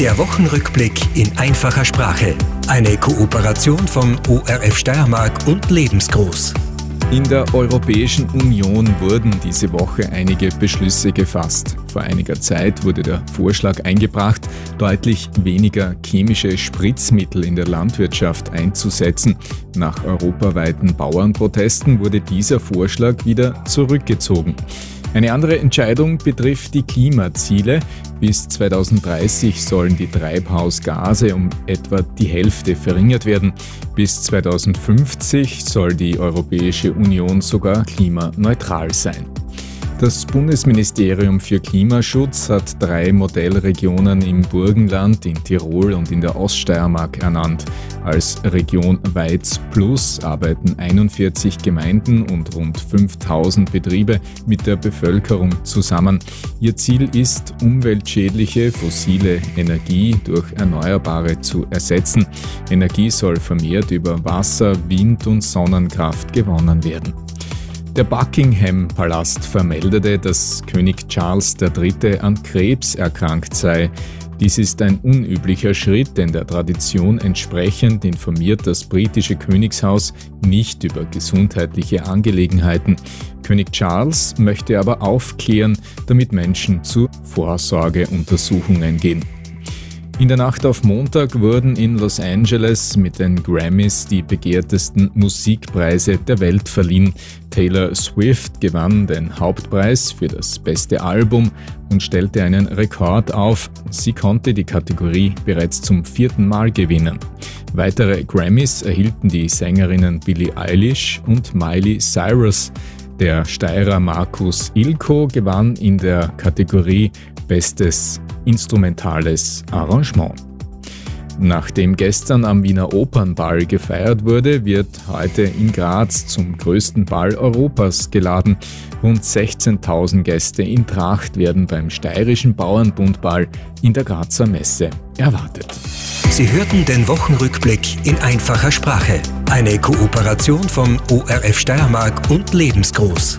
[0.00, 2.36] Der Wochenrückblick in einfacher Sprache.
[2.68, 6.54] Eine Kooperation von ORF Steiermark und Lebensgroß.
[7.10, 11.76] In der Europäischen Union wurden diese Woche einige Beschlüsse gefasst.
[11.92, 14.48] Vor einiger Zeit wurde der Vorschlag eingebracht,
[14.78, 19.36] deutlich weniger chemische Spritzmittel in der Landwirtschaft einzusetzen.
[19.74, 24.54] Nach europaweiten Bauernprotesten wurde dieser Vorschlag wieder zurückgezogen.
[25.14, 27.80] Eine andere Entscheidung betrifft die Klimaziele.
[28.20, 33.52] Bis 2030 sollen die Treibhausgase um etwa die Hälfte verringert werden.
[33.94, 39.37] Bis 2050 soll die Europäische Union sogar klimaneutral sein.
[40.00, 47.18] Das Bundesministerium für Klimaschutz hat drei Modellregionen im Burgenland, in Tirol und in der Oststeiermark
[47.18, 47.64] ernannt.
[48.04, 56.20] Als Region Weiz Plus arbeiten 41 Gemeinden und rund 5000 Betriebe mit der Bevölkerung zusammen.
[56.60, 62.24] Ihr Ziel ist, umweltschädliche fossile Energie durch erneuerbare zu ersetzen.
[62.70, 67.27] Energie soll vermehrt über Wasser, Wind und Sonnenkraft gewonnen werden.
[67.98, 72.20] Der Buckingham-Palast vermeldete, dass König Charles III.
[72.20, 73.90] an Krebs erkrankt sei.
[74.38, 80.14] Dies ist ein unüblicher Schritt, denn der Tradition entsprechend informiert das britische Königshaus
[80.46, 82.94] nicht über gesundheitliche Angelegenheiten.
[83.42, 89.24] König Charles möchte aber aufklären, damit Menschen zu Vorsorgeuntersuchungen gehen.
[90.18, 96.18] In der Nacht auf Montag wurden in Los Angeles mit den Grammys die begehrtesten Musikpreise
[96.18, 97.14] der Welt verliehen.
[97.50, 101.52] Taylor Swift gewann den Hauptpreis für das beste Album
[101.92, 103.70] und stellte einen Rekord auf.
[103.90, 107.20] Sie konnte die Kategorie bereits zum vierten Mal gewinnen.
[107.74, 112.72] Weitere Grammys erhielten die Sängerinnen Billie Eilish und Miley Cyrus.
[113.20, 117.10] Der Steirer Markus Ilko gewann in der Kategorie
[117.48, 120.34] Bestes instrumentales Arrangement.
[121.40, 128.10] Nachdem gestern am Wiener Opernball gefeiert wurde, wird heute in Graz zum größten Ball Europas
[128.10, 128.56] geladen.
[129.02, 133.48] Rund 16.000 Gäste in Tracht werden beim steirischen Bauernbundball
[133.82, 135.72] in der Grazer Messe erwartet.
[136.30, 139.20] Sie hörten den Wochenrückblick in einfacher Sprache.
[139.50, 143.38] Eine Kooperation von ORF Steiermark und Lebensgroß.